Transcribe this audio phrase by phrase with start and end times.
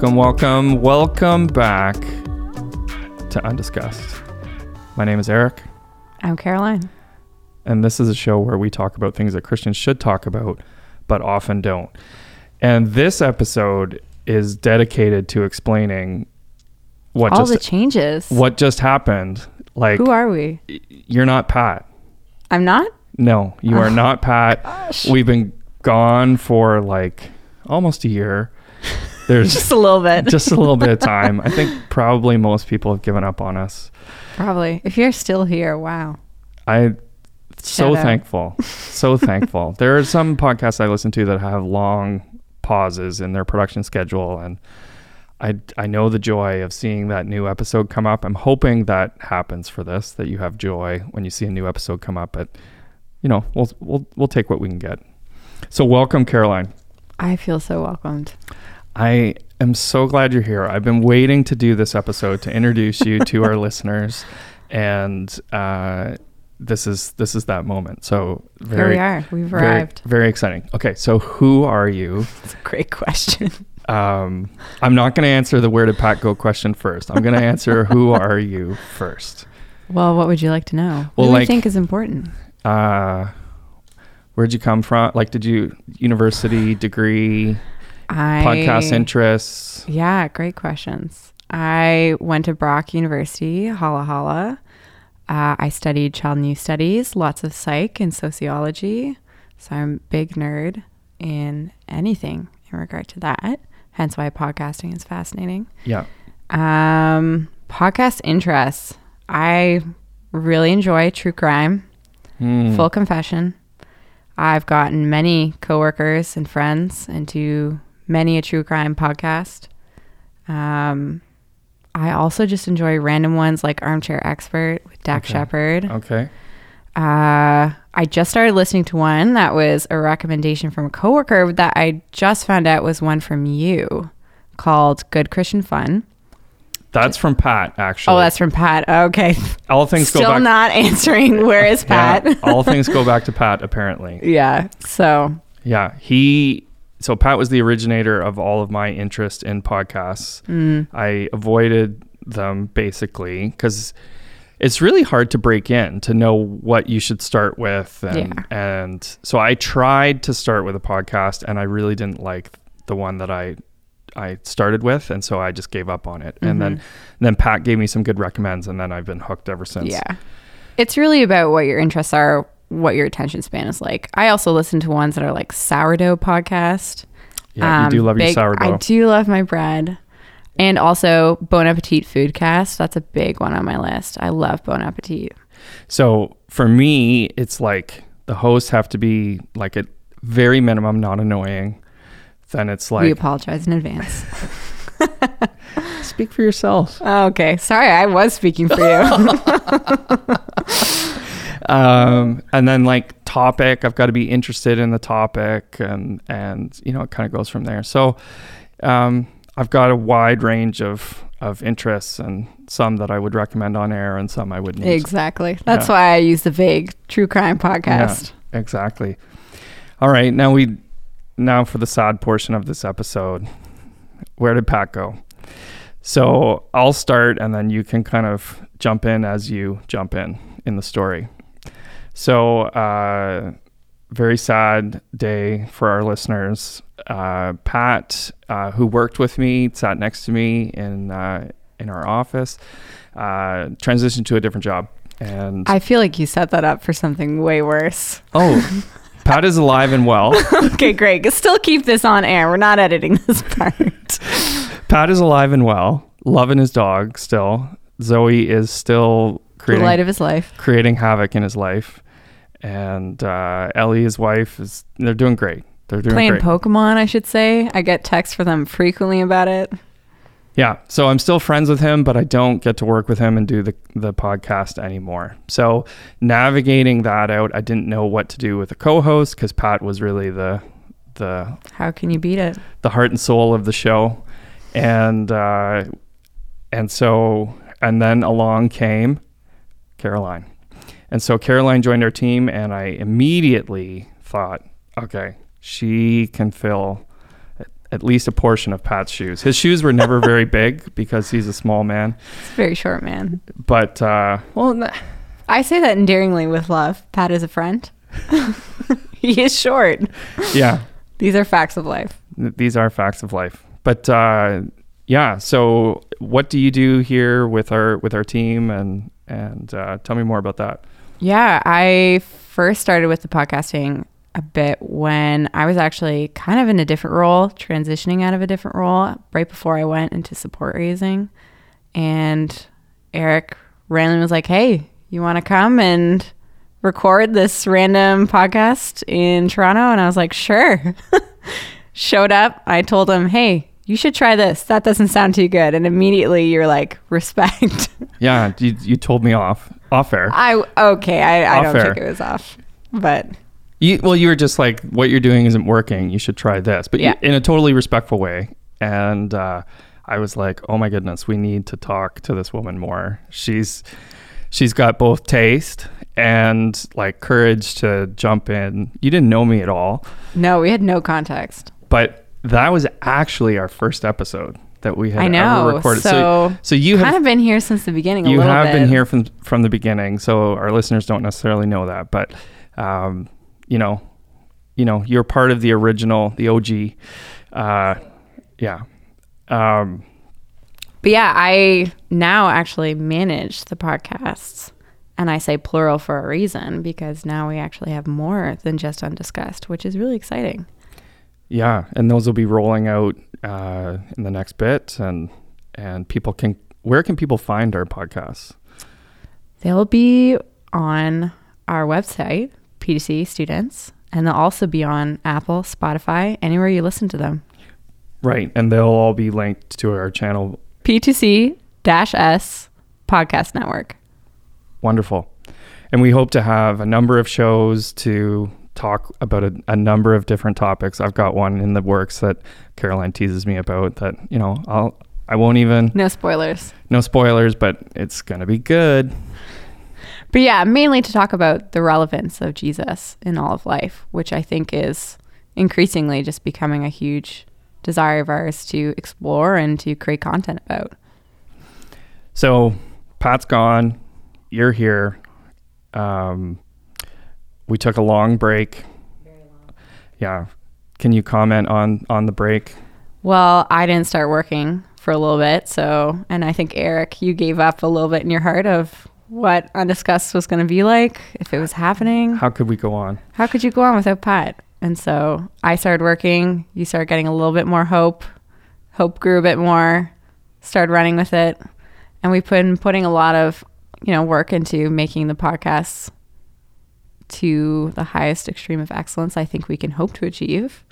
[0.00, 1.94] Welcome, welcome, welcome back
[3.30, 4.22] to Undiscussed.
[4.96, 5.60] My name is Eric,
[6.22, 6.88] I'm Caroline.
[7.64, 10.60] and this is a show where we talk about things that Christians should talk about,
[11.08, 11.90] but often don't.
[12.60, 16.26] And this episode is dedicated to explaining
[17.12, 18.30] what All just the changes.
[18.30, 19.46] what just happened.
[19.74, 20.60] Like Who are we?
[20.88, 21.84] you're not Pat.
[22.52, 22.86] I'm not?
[23.16, 24.62] No, you are Oh, not Pat.
[24.62, 25.08] Gosh.
[25.10, 27.30] We've been gone for like
[27.66, 28.52] almost a year.
[29.28, 30.26] There's Just a little bit.
[30.28, 31.42] just a little bit of time.
[31.42, 33.90] I think probably most people have given up on us.
[34.36, 34.80] Probably.
[34.84, 36.16] If you're still here, wow.
[36.66, 36.94] I
[37.58, 38.02] so Shout out.
[38.02, 38.56] thankful.
[38.62, 39.72] So thankful.
[39.72, 44.38] There are some podcasts I listen to that have long pauses in their production schedule
[44.38, 44.58] and
[45.40, 48.24] I I know the joy of seeing that new episode come up.
[48.24, 51.68] I'm hoping that happens for this that you have joy when you see a new
[51.68, 52.48] episode come up but
[53.20, 55.00] you know, we'll we'll we'll take what we can get.
[55.68, 56.72] So welcome Caroline.
[57.18, 58.32] I feel so welcomed.
[58.96, 60.64] I am so glad you're here.
[60.66, 64.24] I've been waiting to do this episode to introduce you to our listeners,
[64.70, 66.16] and uh,
[66.60, 68.04] this is this is that moment.
[68.04, 69.26] So very, Here we are.
[69.30, 70.02] We've arrived.
[70.04, 70.68] very exciting.
[70.74, 72.26] Okay, so who are you?
[72.44, 73.50] It's a great question.
[73.88, 74.50] Um,
[74.82, 77.10] I'm not going to answer the where did Pat go question first.
[77.10, 79.46] I'm going to answer who are you first.
[79.88, 81.06] Well, what would you like to know?
[81.16, 82.28] Well, what do like- you think is important?
[82.66, 83.28] Uh,
[84.34, 85.12] where'd you come from?
[85.14, 87.56] Like, did you university degree,
[88.08, 89.84] I podcast interests?
[89.88, 91.32] Yeah, great questions.
[91.50, 94.58] I went to Brock University, Hala Hala.
[95.28, 99.18] Uh, I studied child and youth studies, lots of psych and sociology.
[99.58, 100.82] So I'm a big nerd
[101.18, 103.60] in anything in regard to that.
[103.92, 105.66] Hence why podcasting is fascinating.
[105.84, 106.06] Yeah.
[106.50, 108.94] Um, podcast interests.
[109.28, 109.82] I
[110.32, 111.88] really enjoy true crime.
[112.38, 112.74] Hmm.
[112.76, 113.54] Full confession.
[114.36, 119.68] I've gotten many coworkers and friends into many a true crime podcast.
[120.48, 121.20] Um,
[121.94, 125.38] I also just enjoy random ones like Armchair Expert with Dax Okay.
[125.38, 125.84] Shepard.
[125.90, 126.28] Okay.
[126.96, 131.72] Uh, I just started listening to one that was a recommendation from a coworker that
[131.76, 134.10] I just found out was one from you
[134.56, 136.04] called Good Christian Fun.
[136.90, 138.14] That's from Pat, actually.
[138.16, 138.88] Oh, that's from Pat.
[138.88, 139.36] Okay.
[139.68, 140.42] all things Still go back.
[140.42, 142.24] not answering where is Pat.
[142.24, 144.20] Yeah, all things go back to Pat, apparently.
[144.22, 144.68] yeah.
[144.80, 146.66] So Yeah, he.
[147.00, 150.42] So Pat was the originator of all of my interest in podcasts.
[150.42, 153.94] mm, I avoided them basically because
[154.60, 159.18] it's really hard to break in to know what you should start with, and and
[159.22, 162.50] so I tried to start with a podcast, and I really didn't like
[162.86, 163.56] the one that I
[164.16, 166.36] I started with, and so I just gave up on it.
[166.42, 166.82] And then
[167.20, 169.92] then Pat gave me some good recommends, and then I've been hooked ever since.
[169.92, 170.16] yeah.
[170.76, 174.08] It's really about what your interests are, what your attention span is like.
[174.14, 177.04] I also listen to ones that are like sourdough podcast.
[177.54, 178.74] yeah, you Um, do love big- your sourdough.
[178.74, 179.98] I do love my bread.
[180.58, 182.76] And also Bon Appetit Foodcast.
[182.78, 184.18] That's a big one on my list.
[184.20, 185.32] I love Bon Appetit.
[185.86, 189.86] So for me, it's like the hosts have to be like at
[190.22, 191.80] very minimum not annoying.
[192.50, 194.24] Then it's like we apologize in advance.
[196.02, 197.00] speak for yourself.
[197.04, 197.56] Oh, okay.
[197.58, 199.04] Sorry, I was speaking for you.
[201.68, 206.78] Um, and then like topic, I've got to be interested in the topic, and and
[206.84, 207.82] you know it kind of goes from there.
[207.82, 208.16] So
[208.82, 213.76] um, I've got a wide range of of interests, and some that I would recommend
[213.76, 214.84] on air, and some I wouldn't.
[214.86, 215.58] exactly.
[215.64, 215.94] That's Yeah.
[215.94, 218.32] why I use the vague true crime podcast.
[218.52, 219.16] Exactly.
[220.00, 220.76] All right, now we
[221.36, 223.46] now for the sad portion of this episode.
[224.36, 225.14] Where did Pat go?
[226.02, 230.38] So I'll start and then you can kind of jump in as you jump in
[230.64, 231.28] in the story.
[232.18, 233.52] So uh
[234.10, 236.82] very sad day for our listeners.
[237.06, 242.06] Uh, Pat, uh, who worked with me, sat next to me in uh, in our
[242.06, 242.58] office,
[243.14, 244.88] uh, transitioned to a different job,
[245.20, 248.20] and I feel like you set that up for something way worse.
[248.34, 248.82] Oh,
[249.24, 250.34] Pat is alive and well.
[250.72, 251.30] okay, great.
[251.32, 252.48] Still keep this on air.
[252.48, 254.18] We're not editing this part.
[254.88, 257.68] Pat is alive and well, loving his dog still.
[258.02, 260.52] Zoe is still the creating light of his life.
[260.56, 262.02] creating havoc in his life,
[262.60, 265.64] and uh, Ellie, his wife, is they're doing great.
[265.88, 266.42] They're doing Playing great.
[266.42, 267.70] Pokemon, I should say.
[267.72, 269.72] I get texts from them frequently about it.
[270.54, 270.78] Yeah.
[270.88, 273.46] So I'm still friends with him, but I don't get to work with him and
[273.46, 275.36] do the, the podcast anymore.
[275.46, 275.84] So
[276.20, 280.02] navigating that out, I didn't know what to do with a co-host because Pat was
[280.02, 280.60] really the
[281.14, 282.58] the How can you beat it?
[282.82, 284.22] the heart and soul of the show,
[284.74, 285.84] and uh,
[286.72, 289.20] and so and then along came
[289.96, 290.44] Caroline,
[291.10, 294.62] and so Caroline joined our team, and I immediately thought,
[294.96, 297.04] okay, she can fill
[297.90, 299.40] at least a portion of Pat's shoes.
[299.42, 302.14] His shoes were never very big because he's a small man.
[302.40, 303.40] It's a very short man.
[303.66, 304.90] But uh, well,
[305.48, 307.02] I say that endearingly with love.
[307.12, 307.88] Pat is a friend.
[309.12, 310.00] he is short.
[310.54, 310.82] yeah,
[311.18, 312.20] These are facts of life.
[312.36, 313.64] these are facts of life.
[313.84, 314.62] But uh,
[315.06, 319.98] yeah, so what do you do here with our with our team and and uh,
[320.04, 320.84] tell me more about that.
[321.20, 324.04] Yeah, I first started with the podcasting
[324.34, 328.42] a bit when I was actually kind of in a different role, transitioning out of
[328.42, 331.28] a different role right before I went into support raising.
[331.94, 332.66] And
[333.12, 333.56] Eric
[333.88, 336.24] randomly was like, Hey, you want to come and
[336.82, 339.80] record this random podcast in Toronto?
[339.80, 340.94] And I was like, Sure.
[341.92, 342.62] Showed up.
[342.66, 344.62] I told him, Hey, you should try this.
[344.64, 345.74] That doesn't sound too good.
[345.74, 347.88] And immediately you're like, Respect.
[348.20, 350.28] Yeah, you, you told me off off air.
[350.32, 351.84] I, okay, I, I don't air.
[351.94, 352.58] think it was off.
[352.92, 353.26] But
[353.80, 356.10] You, well, you were just like, what you're doing isn't working.
[356.10, 357.14] You should try this, but you- Yeah.
[357.22, 358.50] in a totally respectful way.
[358.80, 359.62] And uh,
[360.06, 363.20] I was like, oh my goodness, we need to talk to this woman more.
[363.30, 363.82] She's
[364.50, 365.86] she's got both taste
[366.16, 368.90] and like courage to jump in.
[369.02, 371.72] You didn't know me at all, no, we had no context.
[371.88, 375.68] but that was actually our first episode that we had I know.
[375.68, 376.02] ever recorded.
[376.02, 378.26] So, so you kind have of been here since the beginning.
[378.26, 378.72] A you have bit.
[378.72, 382.32] been here from from the beginning, so our listeners don't necessarily know that, but
[382.76, 383.28] um,
[383.66, 384.00] you know,
[384.76, 386.94] you know, you're part of the original, the OG.
[387.52, 387.94] Uh,
[388.58, 388.80] yeah.
[389.48, 390.04] Um,
[391.02, 394.72] But yeah, I now actually manage the podcasts.
[395.20, 399.02] And I say plural for a reason because now we actually have more than just
[399.02, 400.64] undiscussed, which is really exciting.
[401.48, 405.30] Yeah, and those will be rolling out uh, in the next bit, and
[405.74, 406.56] and people can.
[406.82, 408.52] Where can people find our podcasts?
[409.60, 410.38] They'll be
[410.72, 411.32] on
[411.66, 412.50] our website,
[412.80, 417.42] P2C Students, and they'll also be on Apple, Spotify, anywhere you listen to them.
[418.22, 420.60] Right, and they'll all be linked to our channel.
[420.84, 422.68] P2C S
[423.08, 423.96] Podcast Network.
[424.82, 425.30] Wonderful,
[425.92, 430.14] and we hope to have a number of shows to talk about a, a number
[430.14, 431.00] of different topics.
[431.00, 432.38] I've got one in the works that
[432.76, 433.96] Caroline teases me about.
[433.96, 434.96] That you know, I'll
[435.28, 436.72] I won't even No spoilers.
[436.88, 439.12] no spoilers, but it's gonna be good.
[440.30, 444.32] But yeah, mainly to talk about the relevance of Jesus in all of life, which
[444.32, 445.18] I think is
[445.56, 447.46] increasingly just becoming a huge
[447.82, 450.92] desire of ours to explore and to create content about.
[452.34, 452.74] So
[453.18, 453.98] Pat's gone.
[454.50, 455.18] You're here.
[455.94, 456.58] Um,
[457.68, 458.84] we took a long break.
[460.18, 460.46] Yeah.
[460.98, 462.74] Can you comment on on the break?
[463.22, 467.34] Well, I didn't start working for a little bit, so and I think Eric, you
[467.34, 470.82] gave up a little bit in your heart of what undiscussed was going to be
[470.82, 472.34] like if it was happening.
[472.34, 473.18] How could we go on?
[473.32, 474.62] How could you go on without Pat?
[474.80, 476.64] And so I started working.
[476.74, 478.24] You started getting a little bit more hope.
[478.92, 480.10] Hope grew a bit more.
[480.60, 481.60] Started running with it,
[482.22, 483.62] and we've been putting a lot of
[484.02, 486.10] you know work into making the podcasts
[487.28, 490.84] to the highest extreme of excellence I think we can hope to achieve.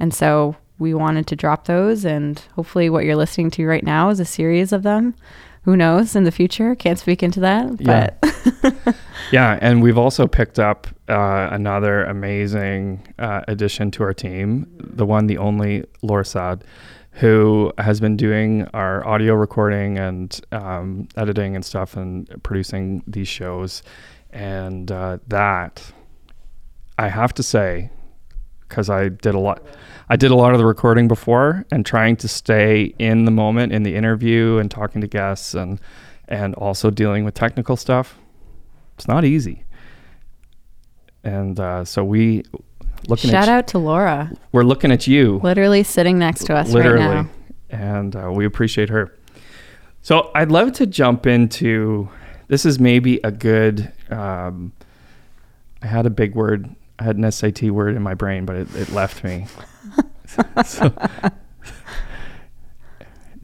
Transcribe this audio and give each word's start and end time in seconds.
And 0.00 0.12
so 0.12 0.56
we 0.78 0.92
wanted 0.94 1.26
to 1.28 1.36
drop 1.36 1.66
those, 1.66 2.04
and 2.04 2.38
hopefully, 2.56 2.90
what 2.90 3.04
you're 3.04 3.14
listening 3.16 3.50
to 3.52 3.66
right 3.66 3.84
now 3.84 4.08
is 4.10 4.18
a 4.20 4.24
series 4.24 4.72
of 4.72 4.82
them. 4.82 5.14
Who 5.62 5.76
knows 5.76 6.14
in 6.16 6.24
the 6.24 6.32
future? 6.32 6.74
Can't 6.74 6.98
speak 6.98 7.22
into 7.22 7.40
that, 7.40 7.80
Yeah. 7.80 8.10
but 8.20 8.96
Yeah, 9.32 9.58
and 9.62 9.82
we've 9.82 9.96
also 9.96 10.26
picked 10.26 10.58
up 10.58 10.86
uh, 11.08 11.48
another 11.52 12.04
amazing 12.04 13.06
uh, 13.18 13.42
addition 13.48 13.90
to 13.92 14.02
our 14.02 14.12
team, 14.12 14.66
the 14.78 15.06
one, 15.06 15.26
the 15.26 15.38
only 15.38 15.84
Lorsad, 16.02 16.62
who 17.12 17.72
has 17.78 18.00
been 18.00 18.16
doing 18.16 18.66
our 18.74 19.06
audio 19.06 19.34
recording 19.34 19.96
and 19.98 20.38
um, 20.52 21.08
editing 21.16 21.54
and 21.54 21.64
stuff 21.64 21.96
and 21.96 22.28
producing 22.42 23.02
these 23.06 23.28
shows. 23.28 23.82
And 24.34 24.92
uh, 24.92 25.18
that, 25.28 25.92
I 26.98 27.08
have 27.08 27.32
to 27.34 27.42
say, 27.42 27.90
because 28.68 28.90
I 28.90 29.08
did 29.08 29.34
a 29.34 29.38
lot. 29.38 29.62
I 30.10 30.16
did 30.16 30.30
a 30.30 30.34
lot 30.34 30.52
of 30.52 30.58
the 30.58 30.66
recording 30.66 31.08
before 31.08 31.64
and 31.70 31.86
trying 31.86 32.16
to 32.16 32.28
stay 32.28 32.94
in 32.98 33.24
the 33.24 33.30
moment 33.30 33.72
in 33.72 33.84
the 33.84 33.96
interview 33.96 34.58
and 34.58 34.70
talking 34.70 35.00
to 35.00 35.06
guests 35.06 35.54
and 35.54 35.80
and 36.28 36.54
also 36.56 36.90
dealing 36.90 37.24
with 37.24 37.32
technical 37.34 37.76
stuff 37.76 38.18
it's 38.96 39.08
not 39.08 39.24
easy. 39.24 39.64
And 41.22 41.58
uh, 41.58 41.84
so 41.84 42.04
we 42.04 42.44
looking 43.08 43.30
shout 43.30 43.48
out 43.48 43.66
to 43.68 43.78
Laura, 43.78 44.30
we're 44.52 44.62
looking 44.62 44.92
at 44.92 45.06
you 45.06 45.40
literally 45.42 45.82
sitting 45.82 46.18
next 46.18 46.44
to 46.46 46.54
us 46.54 46.70
literally, 46.70 47.04
right 47.04 47.24
now. 47.24 47.30
and 47.70 48.16
uh, 48.16 48.30
we 48.32 48.44
appreciate 48.44 48.90
her. 48.90 49.16
So 50.02 50.30
I'd 50.34 50.50
love 50.50 50.72
to 50.74 50.86
jump 50.86 51.26
into 51.26 52.08
this. 52.48 52.66
Is 52.66 52.78
maybe 52.78 53.20
a 53.24 53.30
good. 53.30 53.90
Um, 54.10 54.72
I 55.82 55.86
had 55.86 56.06
a 56.06 56.10
big 56.10 56.34
word. 56.34 56.74
I 56.98 57.04
had 57.04 57.16
an 57.16 57.30
SAT 57.30 57.62
word 57.70 57.96
in 57.96 58.02
my 58.02 58.14
brain, 58.14 58.44
but 58.46 58.56
it, 58.56 58.74
it 58.76 58.90
left 58.92 59.24
me. 59.24 59.46
so, 60.64 60.92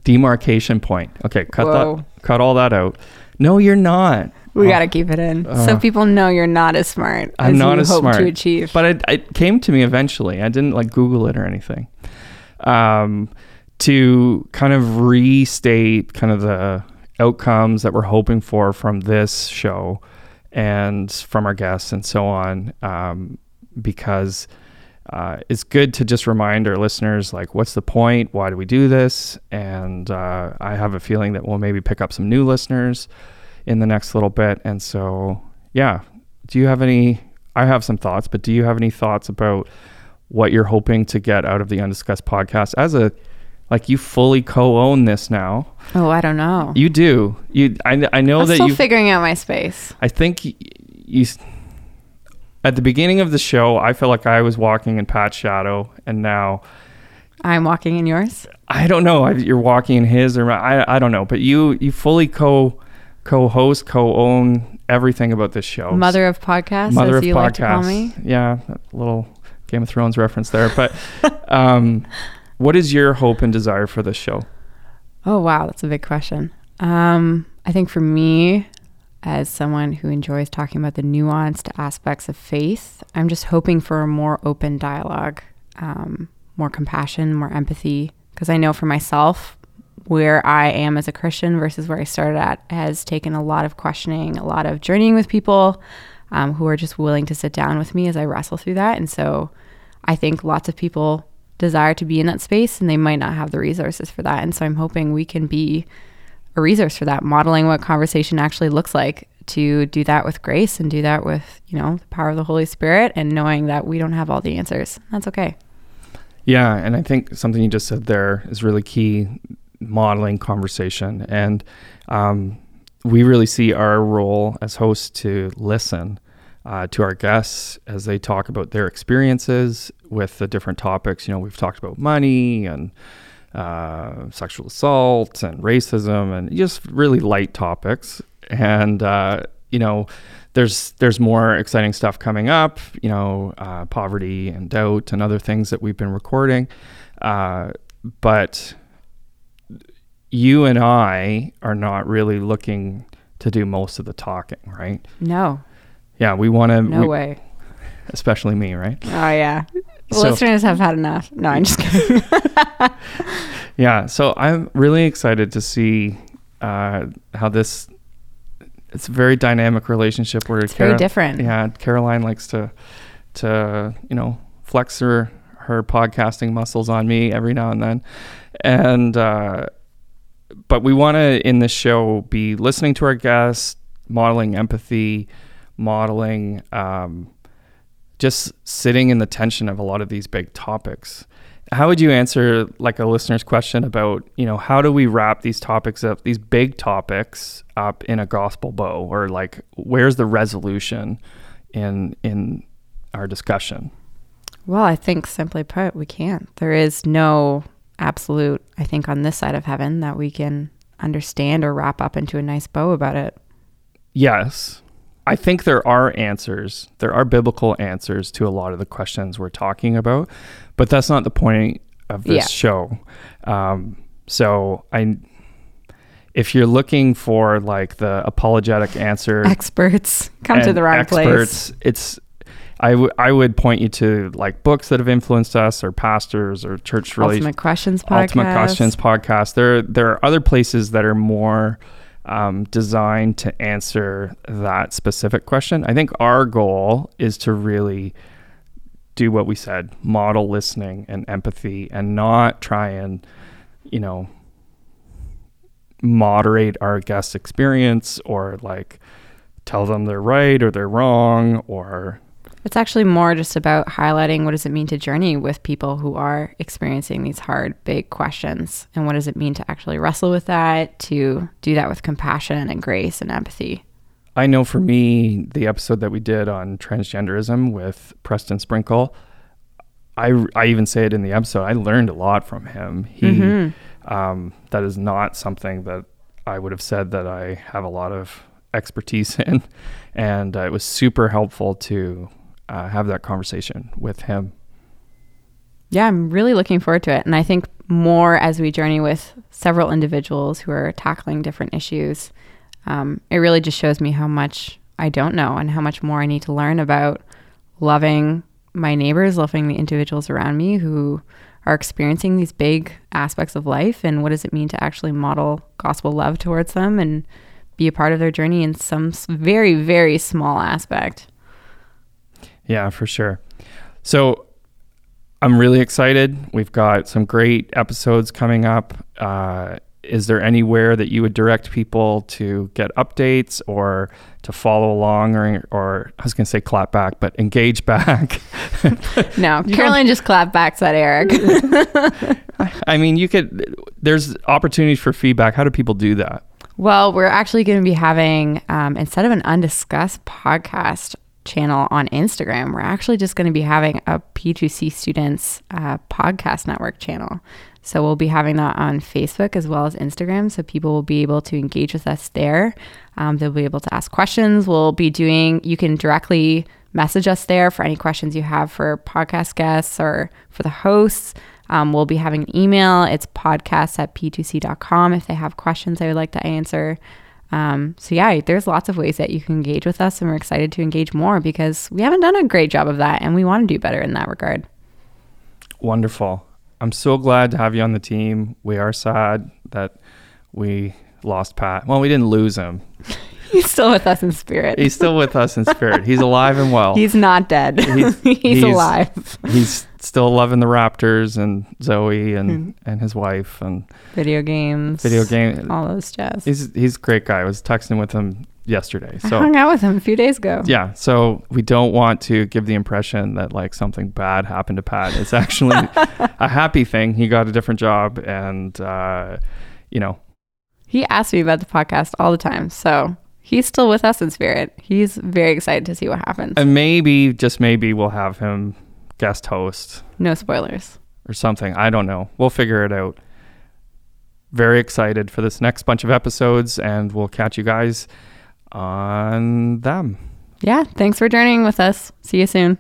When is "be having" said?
347.85-348.63, 353.53-354.01, 358.17-358.57, 372.07-372.43